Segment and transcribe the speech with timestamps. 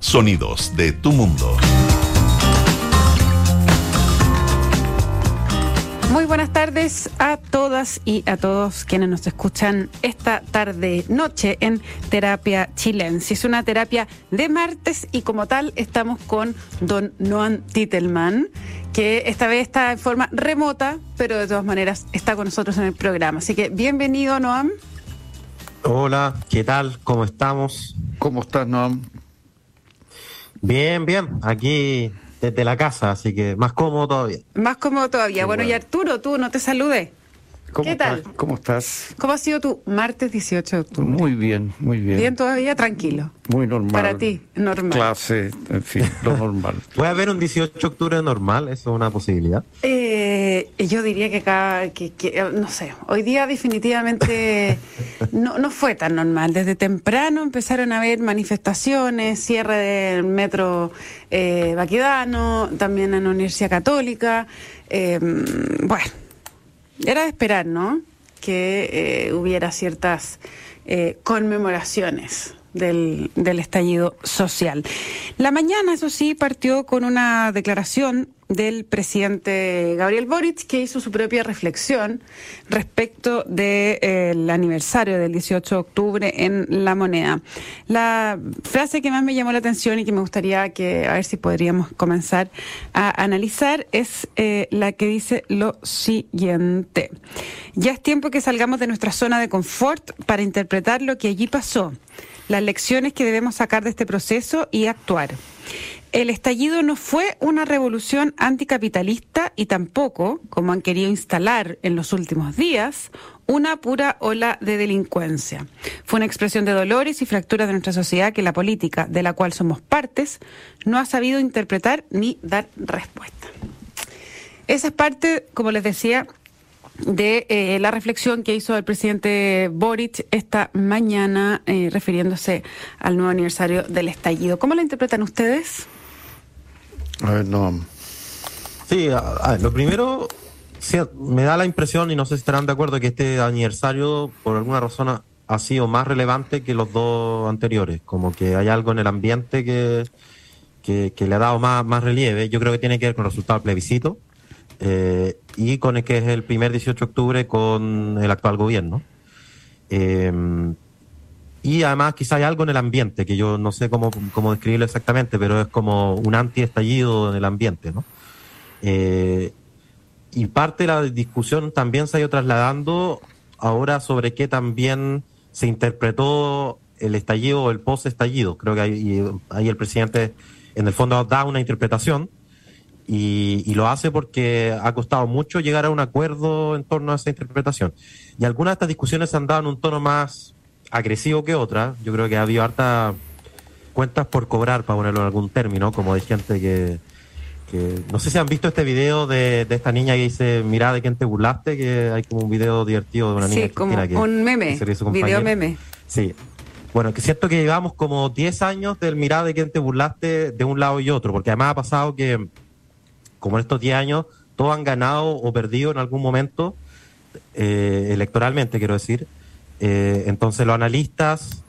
[0.00, 1.56] Sonidos de tu mundo.
[6.12, 11.82] Muy buenas tardes a todas y a todos quienes nos escuchan esta tarde noche en
[12.10, 13.34] Terapia Chilense.
[13.34, 18.48] Es una terapia de martes y como tal estamos con don Noam Titelman,
[18.92, 22.84] que esta vez está en forma remota, pero de todas maneras está con nosotros en
[22.84, 23.38] el programa.
[23.38, 24.70] Así que bienvenido Noam.
[25.82, 26.98] Hola, ¿qué tal?
[27.04, 27.96] ¿Cómo estamos?
[28.18, 29.02] ¿Cómo estás, Noam?
[30.60, 31.38] Bien, bien.
[31.42, 34.38] Aquí desde la casa, así que más cómodo todavía.
[34.54, 35.46] Más cómodo todavía.
[35.46, 37.12] Bueno, y Arturo, tú no te saludé.
[37.72, 38.18] ¿Cómo ¿Qué tal?
[38.18, 38.34] estás?
[38.34, 39.14] ¿Cómo estás?
[39.18, 41.08] ¿Cómo ha sido tu martes 18 de octubre?
[41.08, 42.18] Muy bien, muy bien.
[42.18, 43.30] Bien todavía, tranquilo.
[43.48, 43.92] Muy normal.
[43.92, 44.90] Para ti, normal.
[44.90, 46.76] Clase, en fin, lo normal.
[46.94, 48.68] ¿Puede haber un 18 de octubre normal?
[48.68, 49.64] ¿Eso es una posibilidad?
[49.82, 54.78] Eh, yo diría que cada, que, que, no sé, hoy día definitivamente
[55.32, 56.52] no, no fue tan normal.
[56.52, 60.92] Desde temprano empezaron a haber manifestaciones, cierre del metro
[61.30, 64.46] eh, Baquedano, también en la Universidad Católica.
[64.90, 65.18] Eh,
[65.82, 66.10] bueno,
[67.04, 68.00] era de esperar, ¿no?
[68.40, 70.38] Que eh, hubiera ciertas
[70.86, 74.84] eh, conmemoraciones del, del estallido social.
[75.36, 81.10] La mañana, eso sí, partió con una declaración del presidente Gabriel Boric, que hizo su
[81.10, 82.22] propia reflexión
[82.68, 87.42] respecto del aniversario del 18 de octubre en La Moneda.
[87.86, 91.24] La frase que más me llamó la atención y que me gustaría que, a ver
[91.24, 92.50] si podríamos comenzar
[92.94, 97.10] a analizar, es eh, la que dice lo siguiente.
[97.74, 101.46] Ya es tiempo que salgamos de nuestra zona de confort para interpretar lo que allí
[101.46, 101.92] pasó,
[102.48, 105.30] las lecciones que debemos sacar de este proceso y actuar.
[106.12, 112.14] El estallido no fue una revolución anticapitalista y tampoco, como han querido instalar en los
[112.14, 113.10] últimos días,
[113.46, 115.66] una pura ola de delincuencia.
[116.04, 119.34] Fue una expresión de dolores y fracturas de nuestra sociedad que la política, de la
[119.34, 120.38] cual somos partes,
[120.86, 123.48] no ha sabido interpretar ni dar respuesta.
[124.66, 126.26] Esa es parte, como les decía,
[127.06, 132.62] de eh, la reflexión que hizo el presidente Boric esta mañana eh, refiriéndose
[132.98, 134.58] al nuevo aniversario del estallido.
[134.58, 135.86] ¿Cómo lo interpretan ustedes?
[137.22, 137.84] A ver, Noam.
[138.88, 140.28] Sí, a, ver, lo primero,
[141.20, 144.56] me da la impresión, y no sé si estarán de acuerdo, que este aniversario, por
[144.56, 148.00] alguna razón, ha, sido más relevante que los dos anteriores.
[148.04, 150.04] Como que hay algo en el ambiente que,
[150.82, 152.48] que, que le ha dado más, más relieve.
[152.48, 154.18] Yo creo que tiene que ver con el resultado del plebiscito.
[154.80, 159.02] eh, y con el que es el primer 18 de octubre con el actual gobierno.
[159.90, 160.32] Eh,
[161.62, 164.84] y además quizá hay algo en el ambiente, que yo no sé cómo, cómo describirlo
[164.84, 168.04] exactamente, pero es como un anti-estallido en el ambiente, ¿no?
[168.82, 169.52] Eh,
[170.32, 173.20] y parte de la discusión también se ha ido trasladando
[173.58, 178.56] ahora sobre qué también se interpretó el estallido o el post-estallido.
[178.56, 180.34] Creo que ahí, ahí el presidente
[180.74, 182.30] en el fondo da una interpretación
[183.06, 187.14] y, y, lo hace porque ha costado mucho llegar a un acuerdo en torno a
[187.14, 187.94] esa interpretación.
[188.38, 190.54] Y algunas de estas discusiones se han dado en un tono más
[190.90, 191.96] agresivo que otras.
[192.02, 193.14] Yo creo que ha habido harta
[193.92, 196.98] cuentas por cobrar, para ponerlo en algún término, como de gente que,
[197.68, 198.00] que...
[198.12, 201.02] no sé si han visto este video de, de, esta niña que dice, mira de
[201.02, 204.14] quién te burlaste, que hay como un video divertido de una niña sí, como que,
[204.14, 204.78] un meme,
[205.10, 205.76] video meme.
[206.06, 206.32] Sí.
[206.94, 210.52] Bueno, que es cierto que llevamos como 10 años del mirar de quién te burlaste
[210.52, 212.48] de un lado y otro, porque además ha pasado que,
[213.40, 216.76] como en estos 10 años, todos han ganado o perdido en algún momento,
[217.54, 219.26] eh, electoralmente quiero decir.
[219.80, 221.62] Eh, entonces los analistas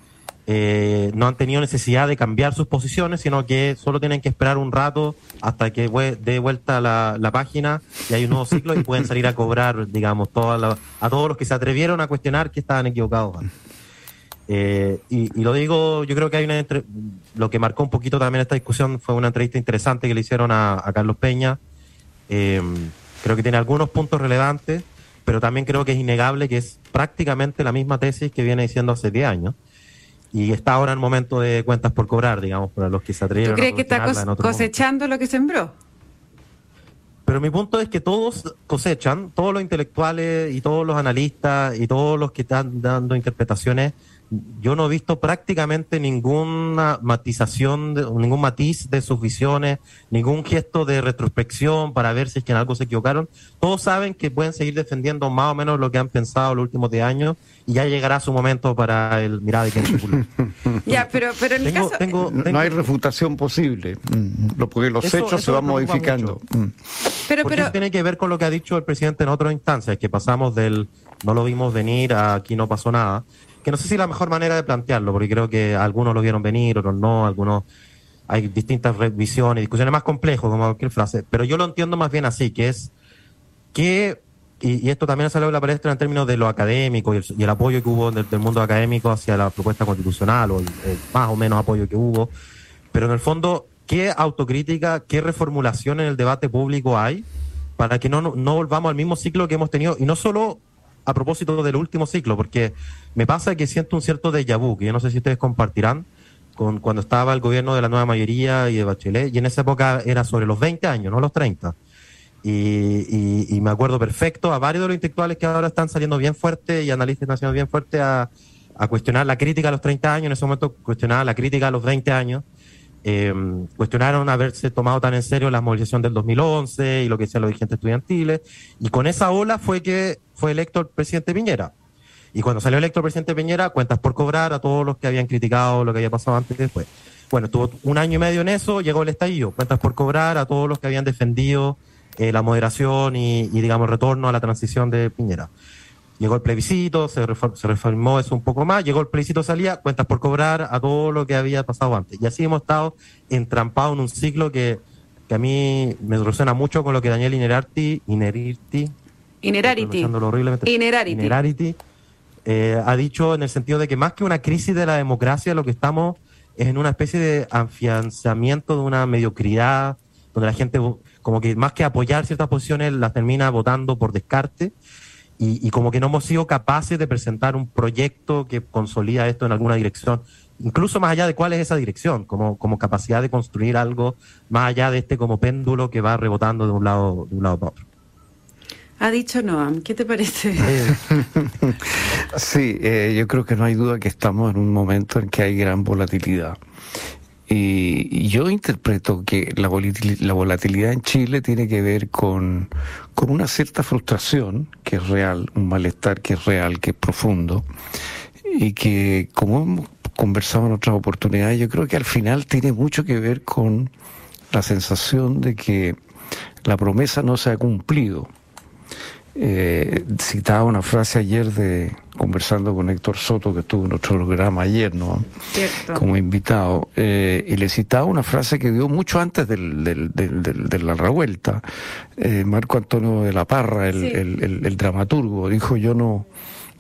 [0.52, 4.58] eh, no han tenido necesidad de cambiar sus posiciones, sino que solo tienen que esperar
[4.58, 5.90] un rato hasta que
[6.22, 9.88] dé vuelta la, la, página y hay un nuevo ciclo y pueden salir a cobrar,
[9.88, 13.46] digamos, la, a todos los que se atrevieron a cuestionar que estaban equivocados.
[14.48, 16.84] Eh, y, y, lo digo, yo creo que hay una entre...
[17.36, 20.50] lo que marcó un poquito también esta discusión fue una entrevista interesante que le hicieron
[20.50, 21.60] a, a Carlos Peña.
[22.30, 22.60] Eh,
[23.24, 24.84] creo que tiene algunos puntos relevantes,
[25.30, 28.94] pero también creo que es innegable que es prácticamente la misma tesis que viene diciendo
[28.94, 29.54] hace 10 años.
[30.34, 33.56] Y está ahora el momento de cuentas por cobrar, digamos, para los que se atrevieron.
[33.56, 35.08] ¿Tú crees que está cos cosechando momento.
[35.08, 35.72] lo que sembró?
[37.26, 41.86] Pero mi punto es que todos cosechan, todos los intelectuales y todos los analistas y
[41.86, 43.94] todos los que están dando interpretaciones
[44.62, 49.80] yo no he visto prácticamente ninguna matización, de, ningún matiz de sus visiones,
[50.12, 53.28] ningún gesto de retrospección para ver si es que en algo se equivocaron.
[53.60, 56.92] Todos saben que pueden seguir defendiendo más o menos lo que han pensado los últimos
[56.92, 60.28] 10 años y ya llegará su momento para el mirar de quién
[60.86, 61.98] Ya, pero, pero en tengo, el caso...
[61.98, 63.98] tengo, tengo, no hay refutación posible,
[64.70, 66.40] porque los eso, hechos eso se van modificando.
[67.28, 67.72] Pero, Porque pero...
[67.72, 70.54] tiene que ver con lo que ha dicho el presidente en otras instancias, que pasamos
[70.54, 70.88] del
[71.26, 73.26] no lo vimos venir a aquí no pasó nada
[73.64, 76.42] que no sé si la mejor manera de plantearlo, porque creo que algunos lo vieron
[76.42, 77.64] venir, otros no, algunos
[78.28, 82.26] hay distintas revisiones, discusiones más complejas, como cualquier frase, pero yo lo entiendo más bien
[82.26, 82.92] así, que es
[83.74, 84.22] que,
[84.62, 87.50] y, esto también ha salido de la palestra en términos de lo académico y el,
[87.50, 90.66] apoyo que hubo del, mundo académico hacia la propuesta constitucional, o el,
[91.14, 92.30] más o menos apoyo que hubo,
[92.92, 97.26] pero en el fondo, ¿qué autocrítica, qué reformulación en el debate público hay
[97.78, 99.96] para que no, no volvamos al mismo ciclo que hemos tenido?
[100.00, 100.60] Y no solo
[101.10, 102.74] a propósito del último ciclo, porque
[103.16, 106.06] me pasa que siento un cierto déjà vu, que yo no sé si ustedes compartirán,
[106.56, 109.62] con cuando estaba el gobierno de la nueva mayoría y de Bachelet, y en esa
[109.62, 111.74] época era sobre los 20 años, no los 30.
[112.44, 116.84] Y, me acuerdo perfecto a varios de los intelectuales que ahora están saliendo bien fuerte
[116.84, 118.30] y analistas están saliendo bien fuerte a,
[118.90, 121.84] cuestionar la crítica a los 30 años, en ese momento cuestionaban la crítica a los
[121.84, 122.44] 20 años,
[123.04, 123.34] eh,
[123.78, 127.50] cuestionaron haberse tomado tan en serio la movilización del 2011 y lo que decían los
[127.50, 128.42] dirigentes estudiantiles,
[128.80, 131.74] y con esa ola fue que fue electo el presidente Piñera.
[132.34, 135.28] Y cuando salió electo el presidente Piñera, cuentas por cobrar a todos los que habían
[135.28, 136.88] criticado lo que había pasado antes y después.
[137.32, 140.46] Bueno, estuvo un año y medio en eso, llegó el estallido, cuentas por cobrar a
[140.46, 141.78] todos los que habían defendido
[142.18, 145.50] eh, la moderación y, digamos, el retorno a la transición de Piñera.
[146.20, 150.06] Llegó el plebiscito, se, se reformó eso un poco más, llegó el plebiscito, salía, cuentas
[150.06, 152.20] por cobrar a todo lo que había pasado antes.
[152.22, 152.96] Y así hemos estado
[153.30, 154.80] entrampados en un ciclo que,
[155.30, 158.92] que a mí me resuena mucho con lo que Daniel Inerarti, Inerirti,
[159.42, 160.04] Inerarity.
[161.24, 161.76] Inerarity.
[162.46, 165.54] Eh, ha dicho en el sentido de que más que una crisis de la democracia,
[165.54, 166.18] lo que estamos
[166.58, 169.98] es en una especie de afianzamiento de una mediocridad,
[170.34, 170.80] donde la gente,
[171.22, 174.74] como que más que apoyar ciertas posiciones, las termina votando por descarte.
[175.42, 179.54] Y, como que no hemos sido capaces de presentar un proyecto que consolida esto en
[179.54, 180.22] alguna dirección,
[180.60, 184.16] incluso más allá de cuál es esa dirección, como, como capacidad de construir algo
[184.50, 187.58] más allá de este como péndulo que va rebotando de un lado, de un lado
[187.58, 187.86] para otro.
[189.00, 190.54] Ha dicho Noam, ¿qué te parece?
[192.36, 195.44] Sí, eh, yo creo que no hay duda que estamos en un momento en que
[195.44, 196.58] hay gran volatilidad.
[197.52, 202.70] Y yo interpreto que la volatilidad en Chile tiene que ver con,
[203.16, 207.66] con una cierta frustración, que es real, un malestar que es real, que es profundo,
[208.46, 213.04] y que, como hemos conversado en otras oportunidades, yo creo que al final tiene mucho
[213.04, 213.90] que ver con
[214.52, 215.96] la sensación de que
[216.66, 218.30] la promesa no se ha cumplido
[219.36, 224.64] eh, citaba una frase ayer de conversando con Héctor Soto, que estuvo en nuestro programa
[224.64, 225.24] ayer, ¿no?
[225.94, 230.80] Como invitado, eh, y le citaba una frase que dio mucho antes del, del, de
[230.80, 231.62] la revuelta.
[232.18, 236.26] Eh, Marco Antonio de la Parra, el, el dramaturgo, dijo: Yo no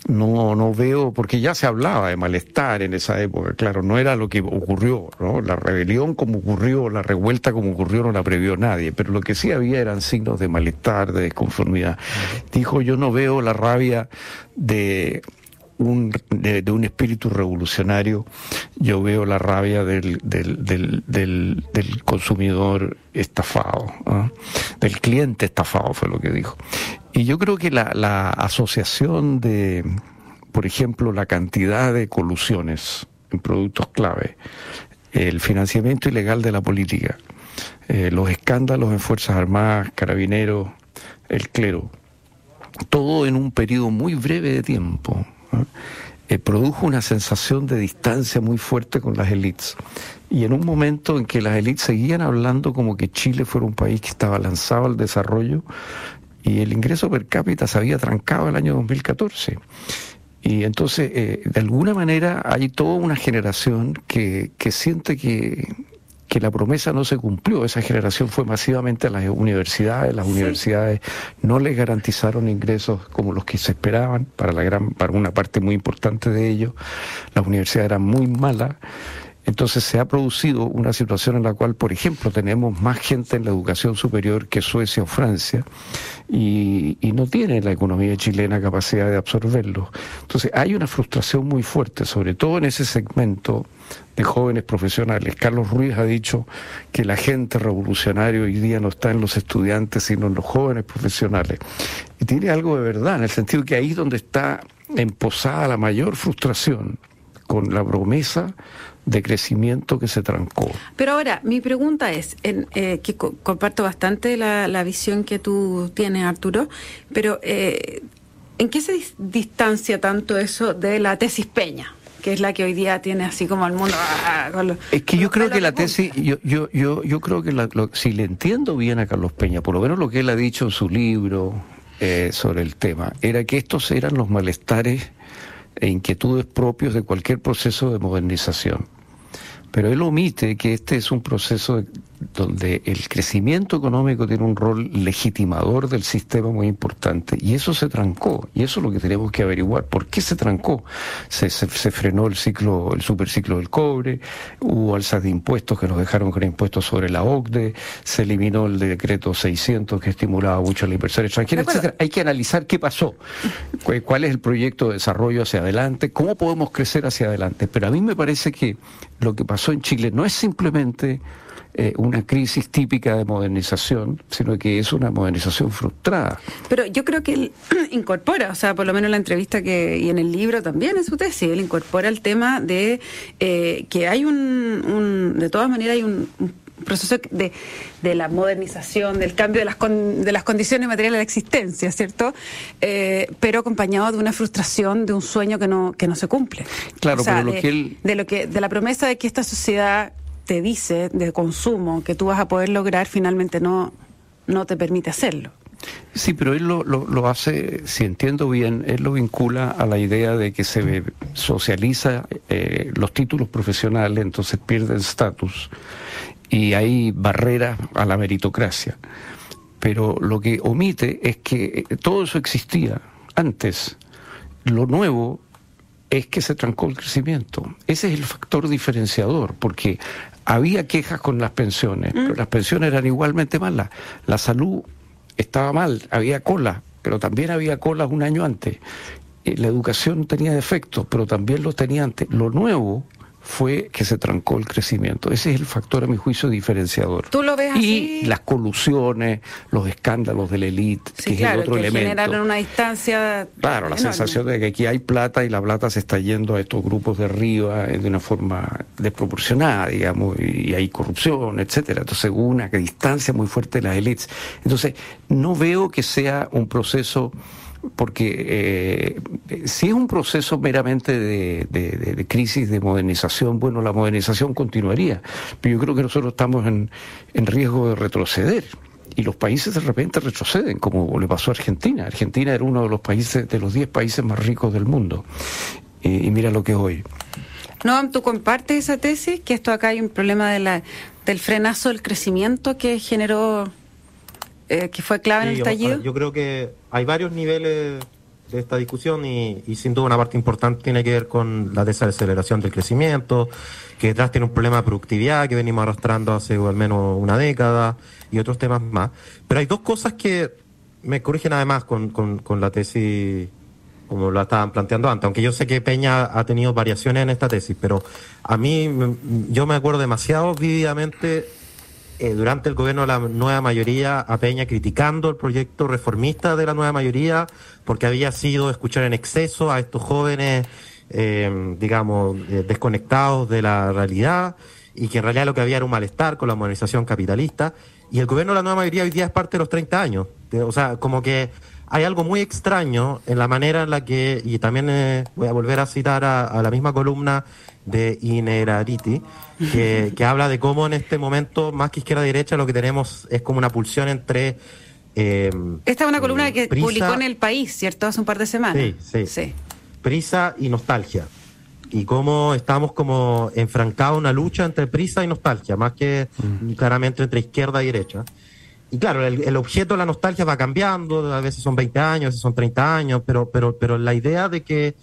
[0.07, 4.15] no, no veo, porque ya se hablaba de malestar en esa época, claro, no era
[4.15, 5.41] lo que ocurrió, ¿no?
[5.41, 9.35] La rebelión como ocurrió, la revuelta como ocurrió, no la previó nadie, pero lo que
[9.35, 11.97] sí había eran signos de malestar, de desconformidad.
[12.51, 14.09] Dijo, yo no veo la rabia
[14.55, 15.21] de
[15.79, 18.25] un, de, un espíritu revolucionario,
[18.75, 24.29] yo veo la rabia del, del, del, del, consumidor estafado, ¿ah?
[24.79, 26.57] del cliente estafado, fue lo que dijo.
[27.13, 29.83] Y yo creo que la, asociación de,
[30.51, 34.37] por ejemplo, la cantidad de colusiones en productos clave,
[35.11, 37.17] el financiamiento ilegal de la política,
[37.87, 40.69] eh, los escándalos en Fuerzas Armadas, Carabineros,
[41.29, 41.89] el clero,
[42.89, 45.25] todo en un periodo muy breve de tiempo,
[46.29, 49.75] eh, produjo una sensación de distancia muy fuerte con las élites.
[50.29, 53.73] Y en un momento en que las élites seguían hablando como que Chile fuera un
[53.73, 55.63] país que estaba lanzado al desarrollo
[56.43, 59.57] y el ingreso per cápita se había trancado el año 2014.
[60.41, 65.67] Y entonces, eh, de alguna manera, hay toda una generación que, que siente que,
[66.29, 67.65] que la promesa no se cumplió.
[67.65, 71.01] Esa generación fue masivamente a las universidades, las universidades
[71.41, 75.59] no les garantizaron ingresos como los que se esperaban para la gran, para una parte
[75.59, 76.73] muy importante de ellos.
[77.33, 78.75] Las universidades eran muy malas.
[79.49, 83.45] Entonces se ha producido una situación en la cual, por ejemplo, tenemos más gente en
[83.45, 85.65] la educación superior que Suecia o Francia
[86.29, 89.91] y, no tiene la economía chilena capacidad de absorberlo.
[90.21, 93.65] Entonces hay una frustración muy fuerte, sobre todo en ese segmento
[94.15, 95.35] de jóvenes profesionales.
[95.35, 96.45] Carlos Ruiz ha dicho
[96.91, 100.83] que la gente revolucionaria hoy día no está en los estudiantes, sino en los jóvenes
[100.83, 101.57] profesionales.
[102.19, 104.61] Y tiene algo de verdad, en el sentido que ahí es donde está
[104.95, 106.99] emposada la mayor frustración
[107.47, 108.53] con la promesa
[109.09, 110.71] de crecimiento que se trancó.
[110.95, 116.23] Pero ahora, mi pregunta es, en, eh, que comparto bastante la, visión que tú tienes,
[116.23, 116.69] Arturo,
[117.13, 118.01] pero eh,
[118.57, 121.93] ¿en qué se distancia tanto eso de la tesis Peña?
[122.21, 123.95] que es la que hoy día tiene así como al mundo.
[123.97, 124.51] Ah,
[124.91, 127.53] es que yo creo que la tesis, yo, yo, yo, yo creo que
[127.93, 130.65] si le entiendo bien a Carlos Peña, por lo menos lo que él ha dicho
[130.65, 131.63] en su libro
[132.01, 135.11] eh, sobre el tema, era que estos eran los malestares
[135.77, 138.98] e inquietudes propios de cualquier proceso de modernización.
[139.71, 141.83] Pero él omite que este es un proceso
[142.33, 147.87] donde el crecimiento económico tiene un rol legitimador del sistema muy importante y eso se
[147.87, 149.85] trancó y eso es lo que tenemos que averiguar.
[149.85, 150.83] ¿Por qué se trancó?
[151.29, 154.19] Se, se, frenó el ciclo, el superciclo del cobre,
[154.59, 157.73] hubo alzas de impuestos que nos dejaron con impuestos sobre la OCDE,
[158.03, 161.95] se eliminó el decreto 600 que estimulaba mucho la inversión extranjera, etcétera.
[161.99, 163.15] Hay que analizar qué pasó,
[164.03, 167.67] cuál es el proyecto de desarrollo hacia adelante, cómo podemos crecer hacia adelante.
[167.67, 168.77] Pero a mí me parece que
[169.19, 171.21] lo que pasó en Chile no es simplemente
[171.81, 176.37] eh, una crisis típica de modernización, sino que es una modernización frustrada.
[176.67, 177.51] Pero yo creo que él
[177.91, 180.97] incorpora, o sea, por lo menos en la entrevista que y en el libro también
[180.97, 182.99] en su tesis, él incorpora el tema de
[183.39, 186.27] eh, que hay un, de todas maneras hay un,
[186.83, 187.53] proceso de,
[188.01, 192.33] de, la modernización, del cambio de las, de las condiciones materiales de la existencia, ¿cierto?
[192.81, 196.65] Eh, pero acompañado de una frustración, de un sueño que no, que no se cumple.
[196.99, 197.97] Claro, pero lo de, que él...
[198.03, 200.11] de lo que de la promesa de que esta sociedad
[200.49, 203.93] te dice de consumo que tú vas a poder lograr, finalmente no,
[204.47, 205.51] no te permite hacerlo.
[206.15, 210.35] Sí, pero él lo, lo, hace, si entiendo bien, él lo vincula a la idea
[210.35, 211.03] de que se
[211.33, 215.69] socializa eh, los títulos profesionales, entonces pierden estatus
[216.49, 218.97] y hay barreras a la meritocracia.
[219.79, 222.99] Pero lo que omite es que todo eso existía
[223.35, 223.97] antes.
[224.63, 225.41] Lo nuevo
[226.09, 227.75] es que se trancó el crecimiento.
[227.87, 229.99] Ese es el factor diferenciador, porque
[230.45, 232.37] había quejas con las pensiones, pero mm.
[232.37, 233.89] las pensiones eran igualmente malas.
[234.25, 234.81] La salud
[235.37, 238.77] estaba mal, había cola, pero también había colas un año antes.
[239.45, 242.27] Eh, la educación tenía defectos, pero también lo tenía antes.
[242.29, 243.05] Lo nuevo
[243.41, 245.31] fue que se trancó el crecimiento.
[245.31, 247.29] Ese es el factor, a mi juicio, diferenciador.
[247.29, 248.21] ¿Tú lo ves así?
[248.23, 249.41] Y las colusiones,
[249.71, 252.09] los escándalos de la élite, que es el otro que elemento.
[252.09, 253.47] generaron una distancia.
[253.59, 256.59] Claro, la sensación de que aquí hay plata y la plata se está yendo a
[256.59, 262.01] estos grupos de arriba de una forma desproporcionada, digamos, y hay corrupción, etcétera.
[262.01, 264.29] Entonces hubo una distancia muy fuerte de las élites.
[264.63, 264.93] Entonces,
[265.29, 267.31] no veo que sea un proceso
[267.95, 269.17] porque
[269.49, 275.21] eh, si es un proceso meramente de, crisis, de modernización, bueno, la modernización continuaría,
[275.61, 276.89] pero yo creo que nosotros estamos en,
[277.33, 278.65] riesgo de retroceder.
[279.15, 282.05] Y los países de repente retroceden, como le pasó a Argentina.
[282.05, 285.25] Argentina era uno de los países, de los 10 países más ricos del mundo.
[286.01, 287.03] y mira lo que es hoy.
[287.83, 289.39] No, ¿tú compartes esa tesis?
[289.39, 290.83] Que esto acá hay un problema de la,
[291.25, 293.71] del frenazo del crecimiento que generó
[294.69, 296.01] eh, que fue clave en el estallido?
[296.01, 297.99] Yo creo que hay varios niveles
[298.51, 302.59] de esta discusión y, sin duda una parte importante tiene que ver con la desaceleración
[302.61, 303.49] del crecimiento,
[303.99, 307.97] que detrás tiene un problema de productividad que venimos arrastrando hace al menos una década
[308.31, 309.11] y otros temas más.
[309.47, 310.51] Pero hay dos cosas que
[311.03, 313.47] me corrigen además con, con, la tesis
[314.07, 317.47] como lo estaban planteando antes, aunque yo sé que Peña ha tenido variaciones en esta
[317.47, 318.03] tesis, pero
[318.43, 318.89] a mí
[319.49, 321.47] yo me acuerdo demasiado vívidamente
[322.19, 326.65] eh, durante el gobierno de la nueva mayoría a Peña criticando el proyecto reformista de
[326.65, 327.47] la nueva mayoría
[327.85, 330.67] porque había sido escuchar en exceso a estos jóvenes,
[331.09, 334.57] eh, digamos, eh, desconectados de la realidad
[334.93, 337.73] y que en realidad lo que había era un malestar con la modernización capitalista.
[338.11, 340.27] Y el gobierno de la nueva mayoría hoy día es parte de los 30 años.
[340.61, 341.51] o sea, como que
[341.89, 345.79] hay algo muy extraño en la manera en la que, y también voy a volver
[345.79, 347.45] a citar a la misma columna
[347.89, 349.21] de Inerarity,
[349.71, 353.41] que, que, habla de cómo en este momento, más que izquierda-derecha, lo que tenemos es
[353.41, 354.57] como una pulsión entre...
[355.15, 355.49] Eh,
[355.85, 358.07] Esta es una columna que publicó en El País, ¿cierto?
[358.07, 358.93] Hace un par de semanas.
[358.99, 359.53] Sí, sí.
[360.01, 361.27] Prisa y nostalgia.
[361.91, 366.73] Y cómo estamos como enfrancados una lucha entre prisa y nostalgia, más que mm.
[366.73, 368.23] claramente entre izquierda y derecha.
[368.91, 372.29] Y claro, el, objeto de la nostalgia va cambiando, a veces son 20 años, a
[372.29, 374.95] veces son 30 años, pero, pero, pero la idea de que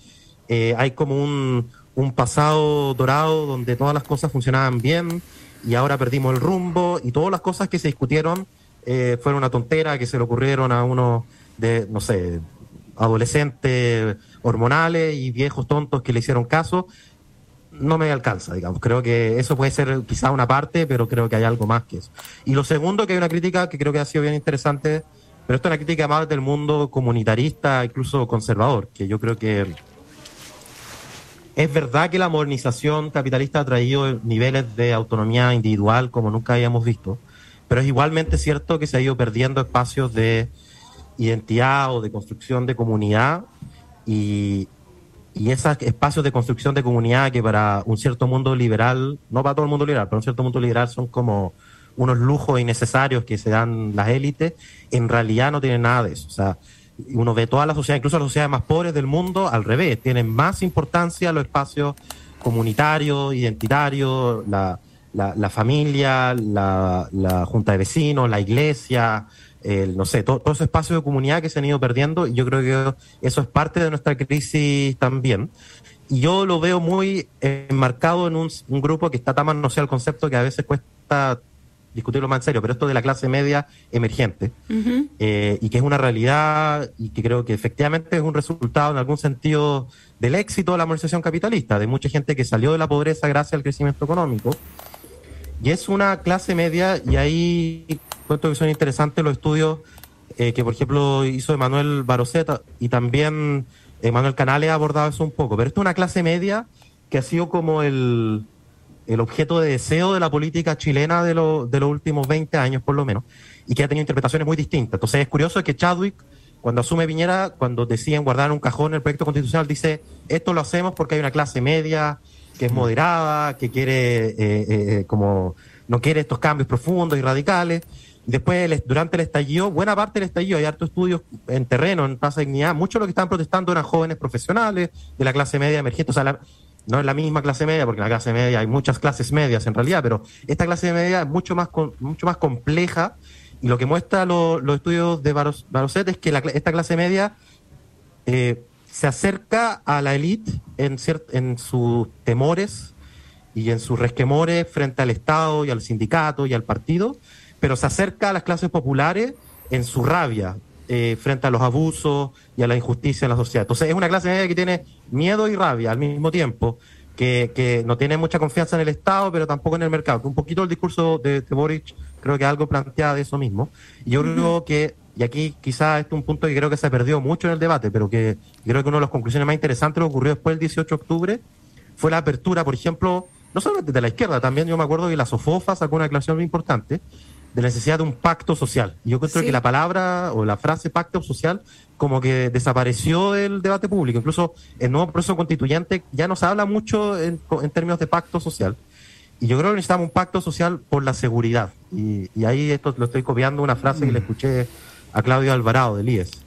[0.48, 5.22] eh, hay como un, un pasado dorado donde todas las cosas funcionaban bien
[5.66, 8.46] y ahora perdimos el rumbo y todas las cosas que se discutieron
[8.84, 11.24] eh, fueron una tontera que se le ocurrieron a unos
[11.56, 12.40] de, no sé,
[12.96, 16.86] adolescentes hormonales y viejos tontos que le hicieron caso,
[17.80, 18.80] no me alcanza, digamos.
[18.80, 21.98] Creo que eso puede ser quizá una parte, pero creo que hay algo más que
[21.98, 22.10] eso.
[22.44, 25.02] Y lo segundo, que hay una crítica que creo que ha sido bien interesante,
[25.46, 29.74] pero esto es una crítica más del mundo comunitarista, incluso conservador, que yo creo que
[31.56, 36.84] es verdad que la modernización capitalista ha traído niveles de autonomía individual como nunca habíamos
[36.84, 37.18] visto,
[37.66, 40.50] pero es igualmente cierto que se ha ido perdiendo espacios de
[41.16, 43.44] identidad o de construcción de comunidad
[44.04, 44.68] y,
[45.44, 49.64] esos espacios de construcción de comunidad que para un cierto mundo liberal, no para todo
[49.64, 51.52] el mundo liberal, pero un cierto mundo liberal son como
[51.96, 54.54] unos lujos innecesarios que se dan las élites,
[54.90, 56.28] en realidad no tienen nada de eso.
[56.28, 56.58] O sea,
[57.12, 60.28] uno ve toda la sociedad, incluso las sociedades más pobres del mundo, al revés, tienen
[60.28, 61.94] más importancia los espacios
[62.38, 64.78] comunitario, identitario, la,
[65.12, 69.26] la, familia, la, la, junta de vecinos, la iglesia,
[69.62, 72.34] el, no sé, todo, todo ese espacio de comunidad que se han ido perdiendo y
[72.34, 72.96] yo creo que
[73.26, 75.50] eso es parte de nuestra crisis también.
[76.08, 79.88] Y yo lo veo muy enmarcado en un, un grupo que está tan manoseado el
[79.88, 81.40] concepto que a veces cuesta
[81.96, 84.52] discutirlo más en serio, pero esto de la clase media emergente,
[85.18, 88.98] eh, y que es una realidad y que creo que efectivamente es un resultado en
[88.98, 89.88] algún sentido
[90.20, 93.54] del éxito de la modernización capitalista, de mucha gente que salió de la pobreza gracias
[93.54, 94.54] al crecimiento económico.
[95.62, 99.78] Y es una clase media, y ahí cuento que son interesantes los estudios
[100.38, 103.66] eh, que, por ejemplo, hizo Emanuel Baroceta y también
[104.02, 106.66] Emanuel Canales ha abordado eso un poco, pero esto es una clase media
[107.08, 108.44] que ha sido como el,
[109.06, 112.94] el objeto de deseo de la política chilena de, de los últimos 20 años, por
[112.94, 113.24] lo menos,
[113.66, 114.94] y que ha tenido interpretaciones muy distintas.
[114.94, 116.14] Entonces es curioso que Chadwick,
[116.60, 120.92] cuando asume Viñera, cuando deciden guardar un cajón el proyecto constitucional, dice, esto lo hacemos
[120.94, 122.18] porque hay una clase media
[122.58, 125.54] que es moderada, que quiere, eh, eh, eh, como,
[125.88, 127.82] no quiere estos cambios profundos y radicales.
[128.26, 132.44] Después, durante el estallido, buena parte del estallido, hay hartos estudios en terreno, en de
[132.44, 136.10] dignidad, muchos de los que estaban protestando eran jóvenes profesionales de la clase media emergente.
[136.10, 136.40] O sea, la,
[136.86, 139.66] no es la misma clase media, porque en la clase media hay muchas clases medias
[139.66, 141.68] en realidad, pero esta clase media es mucho más,
[142.00, 143.16] mucho más compleja
[143.60, 147.36] y lo que muestra los estudios de Barocet es que esta clase media
[148.26, 150.96] eh, se acerca a la élite en,
[151.32, 152.94] en sus temores
[153.54, 157.16] y en sus resquemores frente al Estado y al sindicato y al partido,
[157.60, 159.34] pero se acerca a las clases populares
[159.70, 160.56] en su rabia,
[160.88, 163.62] eh, frente a los abusos y a la injusticia en la sociedad.
[163.62, 166.78] Entonces es una clase media que tiene miedo y rabia al mismo tiempo,
[167.16, 170.20] que, que no tiene mucha confianza en el Estado, pero tampoco en el mercado.
[170.24, 173.70] un poquito el discurso de, de Boric creo que algo plantea de eso mismo.
[174.04, 176.90] Y yo creo que, y aquí quizás este es un punto que creo que se
[176.90, 180.00] perdió mucho en el debate, pero que creo que una de las conclusiones más interesantes
[180.00, 181.40] lo ocurrió después del 18 de octubre,
[181.96, 185.16] fue la apertura, por ejemplo, no solamente de la izquierda, también yo me acuerdo que
[185.16, 187.00] la SOFOFA sacó una declaración muy importante,
[187.56, 188.96] de la necesidad de un pacto social.
[189.02, 191.62] yo creo que la palabra o la frase pacto social
[191.96, 194.18] como que desapareció del debate público.
[194.18, 197.40] Incluso el nuevo proceso constituyente ya no se habla mucho en,
[197.72, 198.76] términos de pacto social.
[199.40, 201.72] Y yo creo que necesitamos un pacto social por la seguridad.
[201.90, 204.22] Y, ahí esto lo estoy copiando una frase que le mm.
[204.22, 204.68] escuché
[205.14, 206.45] a Claudio Alvarado del IES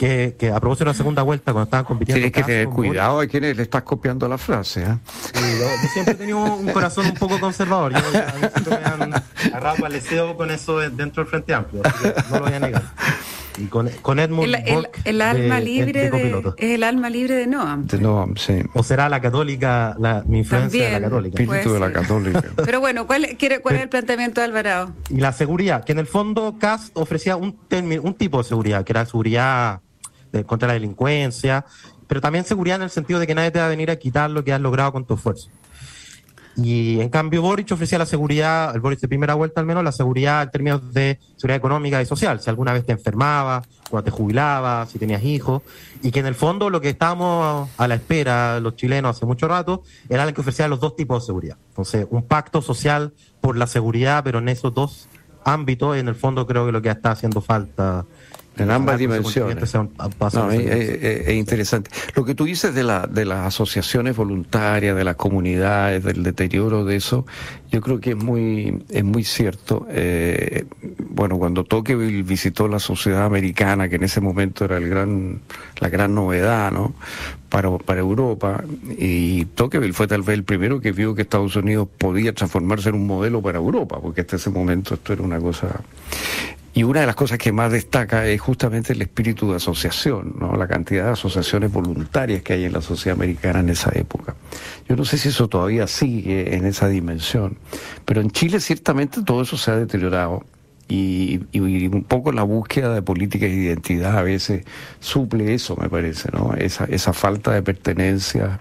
[0.00, 2.16] que, que a propósito de la segunda vuelta, cuando estaban compitiendo.
[2.16, 4.82] Tienes que tener cuidado a quienes le estás copiando la frase.
[4.82, 4.96] ¿eh?
[5.34, 7.92] yo, siempre he tenido un corazón un poco conservador.
[7.92, 9.14] Yo, a mí siempre me han
[9.52, 11.82] agarrado con eso dentro del Frente Amplio,
[12.30, 12.82] no lo voy a negar.
[13.58, 17.86] Y con, con Edmund el, el, alma libre de, es el alma libre de Noam.
[17.86, 18.62] De Noam, sí.
[18.72, 21.42] O será la católica, la, mi influencia de la católica.
[21.42, 22.42] Espíritu de la católica.
[22.64, 24.94] Pero bueno, ¿cuál, cuál es el planteamiento de Alvarado?
[25.10, 27.58] Y la seguridad, que en el fondo Cast ofrecía un,
[28.02, 29.82] un tipo de seguridad, que era seguridad
[30.46, 31.64] contra la delincuencia,
[32.06, 34.30] pero también seguridad en el sentido de que nadie te va a venir a quitar
[34.30, 35.48] lo que has logrado con tu esfuerzo.
[36.56, 39.92] Y en cambio Boric ofrecía la seguridad, el Boric de primera vuelta al menos, la
[39.92, 44.10] seguridad en términos de seguridad económica y social, si alguna vez te enfermabas, cuando te
[44.10, 45.62] jubilabas, si tenías hijos,
[46.02, 49.48] y que en el fondo lo que estábamos a la espera los chilenos hace mucho
[49.48, 51.56] rato era el que ofrecía los dos tipos de seguridad.
[51.68, 55.08] Entonces, un pacto social por la seguridad, pero en esos dos
[55.44, 58.04] ámbitos, en el fondo creo que lo que está haciendo falta
[58.56, 59.74] en ambas dimensiones.
[60.52, 61.90] es, interesante.
[62.14, 66.84] Lo que tú dices de, la, de las asociaciones voluntarias, de las comunidades, del deterioro
[66.84, 67.26] de eso,
[67.70, 69.86] yo creo que es muy, es muy cierto.
[69.90, 70.64] Eh,
[71.08, 75.40] bueno, cuando Tocqueville visitó la sociedad americana, que en ese momento era el gran,
[75.78, 76.94] la gran novedad, ¿no?
[77.48, 78.62] Para, para Europa,
[78.96, 82.94] y Tocqueville fue tal vez el primero que vio que Estados Unidos podía transformarse en
[82.94, 85.80] un modelo para Europa, porque hasta ese momento esto era una cosa
[86.72, 90.54] y una de las cosas que más destaca es justamente el espíritu de asociación, ¿no?
[90.56, 94.36] la cantidad de asociaciones voluntarias que hay en la sociedad americana en esa época.
[94.88, 97.58] Yo no sé si eso todavía sigue en esa dimensión,
[98.04, 100.44] pero en Chile ciertamente todo eso se ha deteriorado
[100.86, 104.64] y, un poco la búsqueda de políticas de identidad a veces
[104.98, 106.54] suple eso, me parece, ¿no?
[106.54, 108.58] esa, esa falta de pertenencia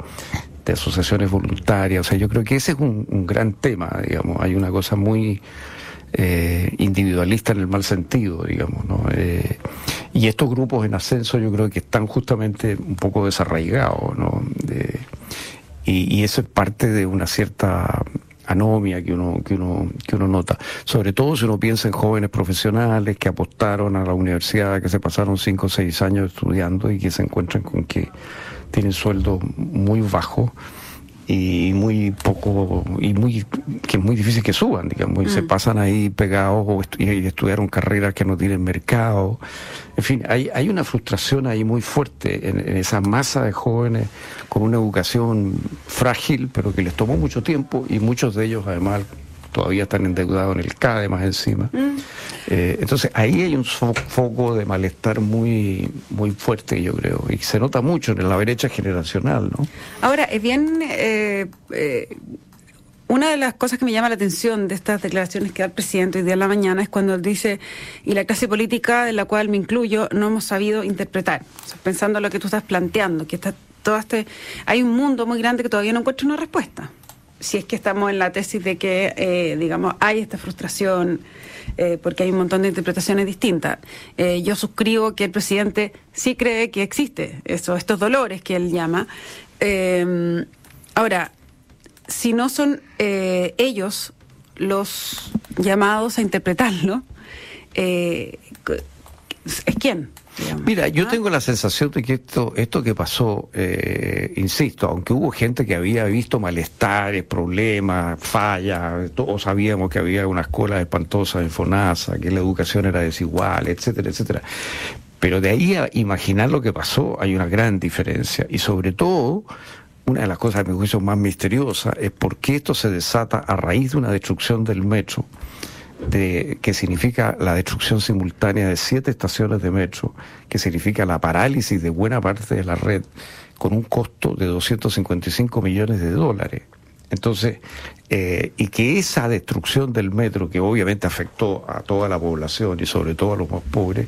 [0.65, 2.05] de asociaciones voluntarias.
[2.05, 4.37] O sea, yo creo que ese es un, un gran tema, digamos.
[4.41, 5.41] Hay una cosa muy
[6.13, 8.85] eh, individualista en el mal sentido, digamos.
[8.85, 9.03] ¿no?
[9.11, 9.57] Eh,
[10.13, 14.41] y estos grupos en ascenso yo creo que están justamente un poco desarraigados, ¿no?
[15.85, 18.03] y, eso es parte de una cierta
[18.45, 20.57] anomia que uno, que uno, que uno nota.
[20.83, 24.99] Sobre todo si uno piensa en jóvenes profesionales que apostaron a la universidad, que se
[24.99, 28.09] pasaron cinco o seis años estudiando y que se encuentran con que
[28.71, 30.51] tienen sueldos muy bajos
[31.31, 33.45] y muy poco y muy
[33.87, 37.27] que es muy difícil que suban digamos y se pasan ahí pegados o estu- y
[37.27, 39.39] estudiaron carreras que no tienen mercado.
[39.95, 44.07] En fin hay hay una frustración ahí muy fuerte en, en esa masa de jóvenes
[44.49, 45.53] con una educación
[45.85, 49.01] frágil pero que les tomó mucho tiempo y muchos de ellos además
[49.51, 51.69] todavía están endeudados en el CADE más encima.
[52.47, 57.37] Eh, entonces ahí hay un fo- foco de malestar muy, muy fuerte, yo creo, y
[57.37, 59.67] se nota mucho en la brecha generacional, ¿no?
[60.01, 60.79] Ahora, es bien.
[60.83, 62.17] eh, eh,
[63.07, 65.71] una de las cosas que me llama la atención de estas declaraciones que da el
[65.71, 67.59] presidente hoy día en la mañana es cuando él dice,
[68.05, 71.41] y la clase política, en la cual me incluyo, no hemos sabido interpretar.
[71.65, 74.27] O sea, pensando en lo que tú estás planteando, que está todo este.
[74.67, 76.91] Hay un mundo muy grande que todavía no encuentra una respuesta.
[77.39, 81.21] Si es que estamos en la tesis de que, eh, digamos, hay esta frustración,
[81.77, 83.79] eh, porque hay un montón de interpretaciones distintas.
[84.17, 88.71] Eh, yo suscribo que el presidente sí cree que existe eso, estos dolores que él
[88.71, 89.07] llama.
[90.95, 91.31] Ahora,
[92.07, 94.13] si no son ellos
[94.55, 97.03] los llamados a interpretarlo,
[99.45, 100.09] ¿es quién?
[100.37, 100.63] digamos?
[100.65, 101.09] Mira, yo ¿Ah?
[101.09, 105.75] tengo la sensación de que esto, esto que pasó, eh, insisto, aunque hubo gente que
[105.75, 112.31] había visto malestares, problemas, fallas, todos sabíamos que había una escuela espantosa en FONASA, que
[112.31, 114.41] la educación era desigual, etcétera, etcétera.
[115.19, 118.47] Pero de ahí a imaginar lo que pasó hay una gran diferencia.
[118.49, 119.43] Y sobre todo,
[120.05, 123.39] una de las cosas, a mi juicio, más misteriosas es por qué esto se desata
[123.39, 125.25] a raíz de una destrucción del metro
[126.07, 130.13] de, que significa la destrucción simultánea de siete estaciones de metro,
[130.47, 133.03] que significa la parálisis de buena parte de la red,
[133.57, 136.63] con un costo de 255 millones de dólares.
[137.11, 137.57] Entonces,
[138.09, 142.85] eh, y que esa destrucción del metro, que obviamente afectó a toda la población y
[142.85, 144.07] sobre todo a los más pobres,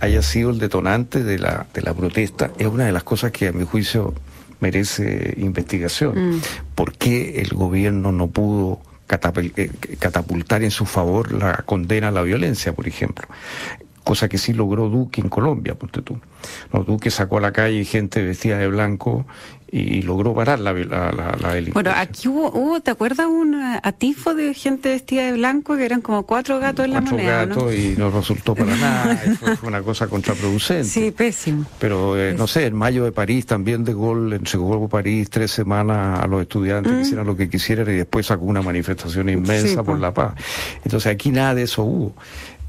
[0.00, 3.48] haya sido el detonante de la, de la protesta, es una de las cosas que
[3.48, 4.14] a mi juicio
[4.60, 6.40] merece investigación.
[6.74, 8.80] ¿Por qué el gobierno no pudo
[9.18, 13.26] catapultar en su favor la condena a la violencia, por ejemplo?
[14.04, 16.20] Cosa que sí logró Duque en Colombia, ponte tú.
[16.72, 19.26] No, Duque sacó a la calle gente vestida de blanco
[19.74, 21.72] y logró parar la, la, la, la delincuencia.
[21.72, 23.26] Bueno, aquí hubo, hubo, ¿te acuerdas?
[23.26, 27.16] Un atifo de gente vestida de blanco que eran como cuatro gatos en la Cuatro
[27.16, 27.54] moneda, ¿no?
[27.54, 29.18] gatos y no resultó para nada.
[29.26, 30.84] y fue, una cosa contraproducente.
[30.84, 31.64] Sí, pésimo.
[31.78, 36.20] Pero eh, no sé, en mayo de París también de Gaulle entregó París tres semanas
[36.22, 39.68] a los estudiantes que hicieran lo que quisieran y después sacó una manifestación inmensa Mm.
[39.70, 39.96] Sí, por po.
[39.96, 40.34] la paz.
[40.84, 42.14] Entonces aquí nada de eso hubo.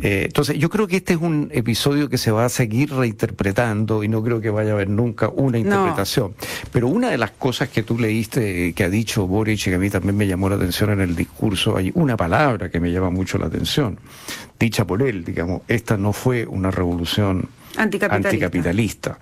[0.04, 4.04] Eh, entonces yo creo que este es un episodio que se va a seguir reinterpretando
[4.04, 6.34] y no creo que vaya a haber nunca una interpretación.
[6.74, 9.80] Pero una de las cosas que tú leíste que ha dicho Boric y que a
[9.80, 13.12] mí también me llamó la atención en el discurso, hay una palabra que me llama
[13.12, 13.98] mucho la atención,
[14.60, 18.30] dicha por él, digamos, esta no fue una revolución Anticapitalista.
[18.30, 19.20] anticapitalista.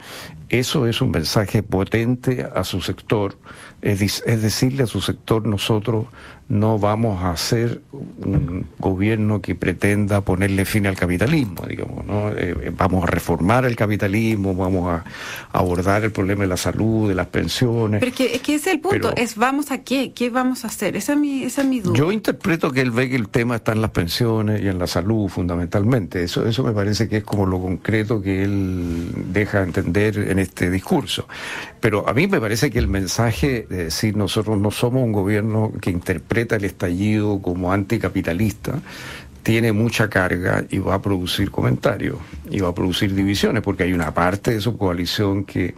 [0.49, 3.37] Eso es un mensaje potente a su sector,
[3.81, 6.07] es decirle a su sector, nosotros
[6.51, 12.27] no vamos a hacer un gobierno que pretenda ponerle fin al capitalismo, digamos, ¿no?
[12.31, 15.05] Eh, eh, vamos a reformar el capitalismo, vamos a
[15.53, 18.01] abordar el problema de la salud, de las pensiones.
[18.01, 20.29] Pero es que, es que ese es el punto, Pero- es vamos a qué, qué
[20.29, 21.97] vamos a hacer, esa es mi, esa es mi duda.
[21.97, 24.87] Yo interpreto que él ve que el tema está en las pensiones y en la
[24.87, 26.21] salud fundamentalmente.
[26.21, 30.69] Eso, eso me parece que es como lo concreto que él deja entender en este
[30.69, 31.29] discurso.
[31.79, 35.71] Pero a mí me parece que el mensaje de decir nosotros no somos un gobierno
[35.79, 38.80] que interpreta el estallido como anticapitalista
[39.43, 42.17] tiene mucha carga y va a producir comentarios
[42.49, 45.73] y va a producir divisiones porque hay una parte de su coalición que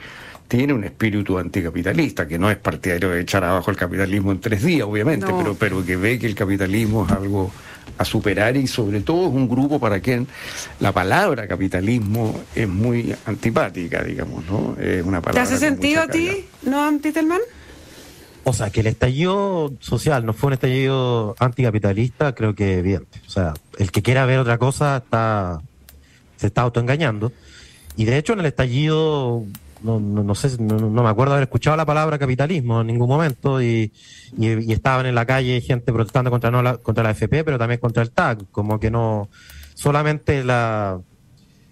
[0.47, 4.63] tiene un espíritu anticapitalista, que no es partidario de echar abajo el capitalismo en tres
[4.63, 5.37] días, obviamente, No.
[5.37, 7.51] pero, pero que ve que el capitalismo es algo
[7.97, 10.27] a superar y sobre todo es un grupo para quien
[10.79, 14.75] la palabra capitalismo es muy antipática, digamos, ¿no?
[14.79, 17.41] Es una ¿Te palabra hace con sentido a ti, no, Titelman?
[18.45, 23.21] O sea, que el estallido social no fue un estallido anticapitalista, creo que evidente.
[23.25, 25.61] O sea, el que quiera ver otra cosa está
[26.43, 27.31] se está autoengañando.
[27.95, 29.45] Y de hecho en el estallido,
[29.81, 33.07] no, no, no sé, no, no me acuerdo haber escuchado la palabra capitalismo en ningún
[33.07, 33.93] momento y,
[34.37, 37.79] y, estaban en la calle gente protestando contra, no la, contra la FP, pero también
[37.79, 38.51] contra el TAC.
[38.51, 39.29] Como que no,
[39.73, 40.99] solamente la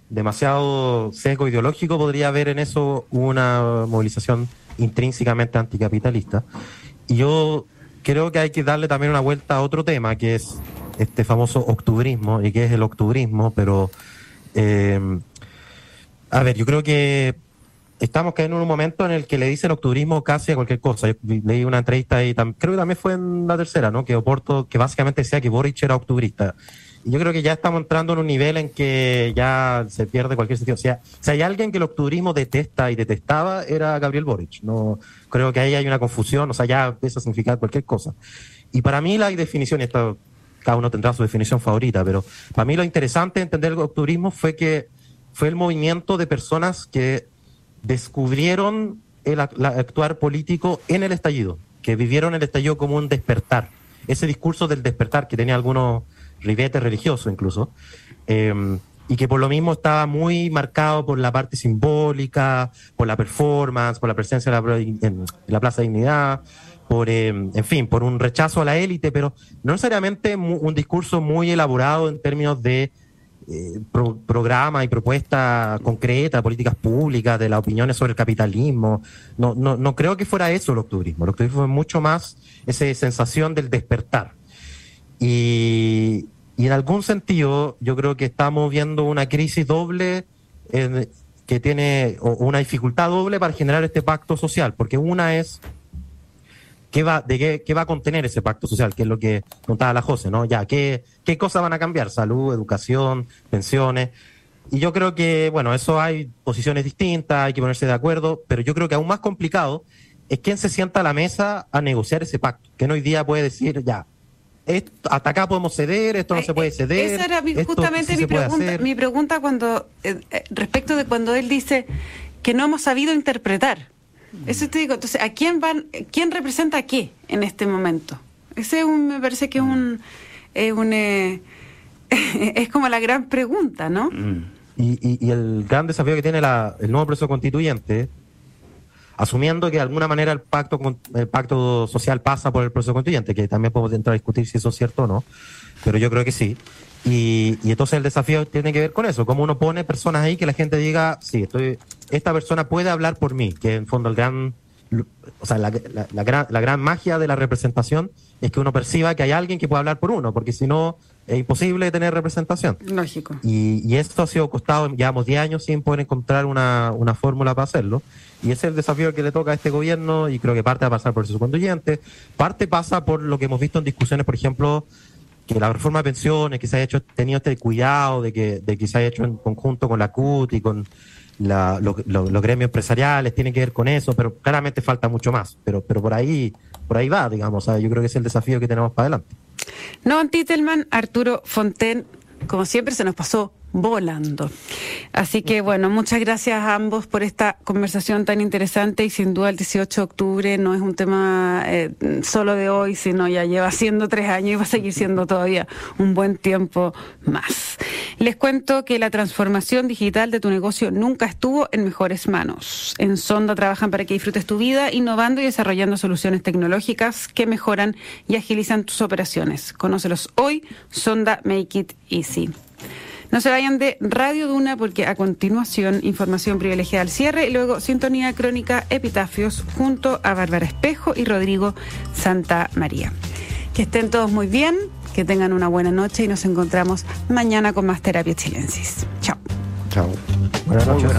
[0.10, 6.43] demasiado sesgo ideológico podría haber en eso una movilización intrínsecamente anticapitalista.
[7.07, 7.65] Y yo
[8.03, 10.57] creo que hay que darle también una vuelta a otro tema, que es
[10.97, 13.89] este famoso octubrismo, y que es el octubrismo, pero
[14.55, 14.99] eh,
[16.29, 17.36] a ver, yo creo que
[17.99, 21.07] estamos cayendo en un momento en el que le dicen octubrismo casi a cualquier cosa.
[21.10, 24.05] Yo leí una entrevista y creo que también fue en la tercera, ¿no?
[24.05, 26.55] Que Oporto, que básicamente decía que Boric era octubrista.
[27.03, 30.57] Yo creo que ya estamos entrando en un nivel en que ya se pierde cualquier
[30.57, 30.75] sentido.
[30.75, 34.61] O sea, si hay alguien que el octubrismo detesta y detestaba, era Gabriel Boric.
[34.61, 38.13] No, creo que ahí hay una confusión, o sea, ya empieza a significar cualquier cosa.
[38.71, 40.17] Y para mí la definición, y esto
[40.63, 44.29] cada uno tendrá su definición favorita, pero para mí lo interesante de entender el octubrismo
[44.29, 44.87] fue que
[45.33, 47.27] fue el movimiento de personas que
[47.81, 53.69] descubrieron el actuar político en el estallido, que vivieron el estallido como un despertar.
[54.07, 56.03] Ese discurso del despertar que tenía algunos
[56.41, 57.71] ribetes religiosos incluso,
[58.27, 63.17] em, y que por lo mismo estaba muy marcado por la parte simbólica, por la
[63.17, 66.41] performance, por la presencia en la, Plaza de Dignidad,
[66.88, 71.21] por, em, en fin, por un rechazo a la élite, pero no necesariamente un discurso
[71.21, 72.91] muy elaborado en términos de
[73.47, 73.80] eh,
[74.27, 79.01] programa y propuesta concreta, políticas públicas, de las opiniones sobre el capitalismo.
[79.38, 81.25] No, no, no creo que fuera eso el octubrismo.
[81.25, 84.34] El octubrismo es mucho más esa sensación del despertar.
[85.21, 86.25] Y,
[86.57, 90.25] y en algún sentido, yo creo que estamos viendo una crisis doble
[91.45, 95.62] que tiene, una dificultad doble para generar este pacto social, porque una es
[96.91, 98.93] ¿Qué va, de qué, va a contener ese pacto social?
[98.93, 100.43] Que es lo que contaba la José, ¿no?
[100.43, 102.10] Ya, ¿qué, ¿qué cosas van a cambiar?
[102.10, 104.10] Salud, educación, pensiones.
[104.71, 108.62] Y yo creo que, bueno, eso hay posiciones distintas, hay que ponerse de acuerdo, pero
[108.62, 109.86] yo creo que aún más complicado
[110.27, 112.69] es quién se sienta a la mesa a negociar ese pacto.
[112.75, 114.05] Que hoy día puede decir, ya,
[115.10, 117.13] hasta acá podemos ceder, esto no se puede ceder.
[117.13, 121.86] Esa era justamente mi, pregunta, mi pregunta cuando eh, eh, respecto de cuando él dice
[122.41, 123.89] que no hemos sabido interpretar.
[124.47, 128.17] Eso te digo, entonces, ¿a quién van, quién representa a qué en este momento?
[128.56, 130.00] Ese me parece que es un,
[130.54, 131.41] es un, eh,
[132.10, 134.10] es como la gran pregunta, ¿no?
[134.10, 134.45] Mm.
[134.78, 138.10] Y, el gran desafío que tiene el nuevo proceso constituyente,
[139.17, 140.80] asumiendo que de alguna manera el pacto,
[141.13, 144.58] el pacto social pasa por el proceso constituyente, que también podemos entrar a discutir si
[144.58, 145.24] eso es cierto o no,
[145.84, 146.58] pero yo creo que sí.
[147.04, 150.38] Y, y, entonces el desafío tiene que ver con eso, cómo uno pone personas ahí
[150.38, 151.80] que la gente diga, sí, estoy,
[152.12, 154.54] esta persona puede hablar por mí, que en fondo el gran,
[155.39, 155.71] o sea, la,
[156.13, 159.58] la, gran, la gran magia de la representación es que uno perciba que hay alguien
[159.58, 160.97] que puede hablar por uno, porque si no
[161.28, 162.78] es imposible tener representación.
[162.86, 163.36] Lógico.
[163.41, 167.56] Y, y esto ha sido costado, llevamos 10 años sin poder encontrar una, una fórmula
[167.56, 168.02] para hacerlo.
[168.43, 170.86] Y ese es el desafío que le toca a este gobierno y creo que parte
[170.86, 171.99] va a pasar por su constituyente,
[172.38, 174.86] parte pasa por lo que hemos visto en discusiones, por ejemplo,
[175.45, 178.77] que la reforma de pensiones, que se haya hecho, tenido este cuidado de que, de
[178.77, 180.88] que se haya hecho en conjunto con la CUT y con
[181.39, 185.58] los gremios empresariales, tiene que ver con eso, pero claramente falta mucho más.
[185.63, 186.54] Pero, pero por ahí,
[186.88, 189.36] por ahí va, digamos, yo creo que es el desafío que tenemos para adelante.
[190.04, 192.06] No, Titelman, Arturo Fonten,
[192.47, 194.49] como siempre se nos pasó volando.
[195.13, 199.49] Así que bueno, muchas gracias a ambos por esta conversación tan interesante y sin duda
[199.49, 201.91] el 18 de octubre no es un tema eh,
[202.23, 205.67] solo de hoy, sino ya lleva siendo tres años y va a seguir siendo todavía
[205.97, 206.93] un buen tiempo
[207.25, 207.77] más.
[208.17, 212.93] Les cuento que la transformación digital de tu negocio nunca estuvo en mejores manos.
[212.97, 217.95] En Sonda trabajan para que disfrutes tu vida, innovando y desarrollando soluciones tecnológicas que mejoran
[218.27, 219.73] y agilizan tus operaciones.
[219.73, 222.51] Conócelos hoy, Sonda Make It Easy.
[223.31, 227.79] No se vayan de Radio Duna porque a continuación información privilegiada al cierre y luego
[227.79, 231.73] sintonía crónica Epitafios junto a Bárbara Espejo y Rodrigo
[232.13, 233.13] Santa María.
[233.73, 234.75] Que estén todos muy bien,
[235.15, 239.07] que tengan una buena noche y nos encontramos mañana con más Terapia Chilensis.
[239.21, 239.37] Chao.
[239.89, 240.09] Chao.
[240.65, 241.09] Buenas noches.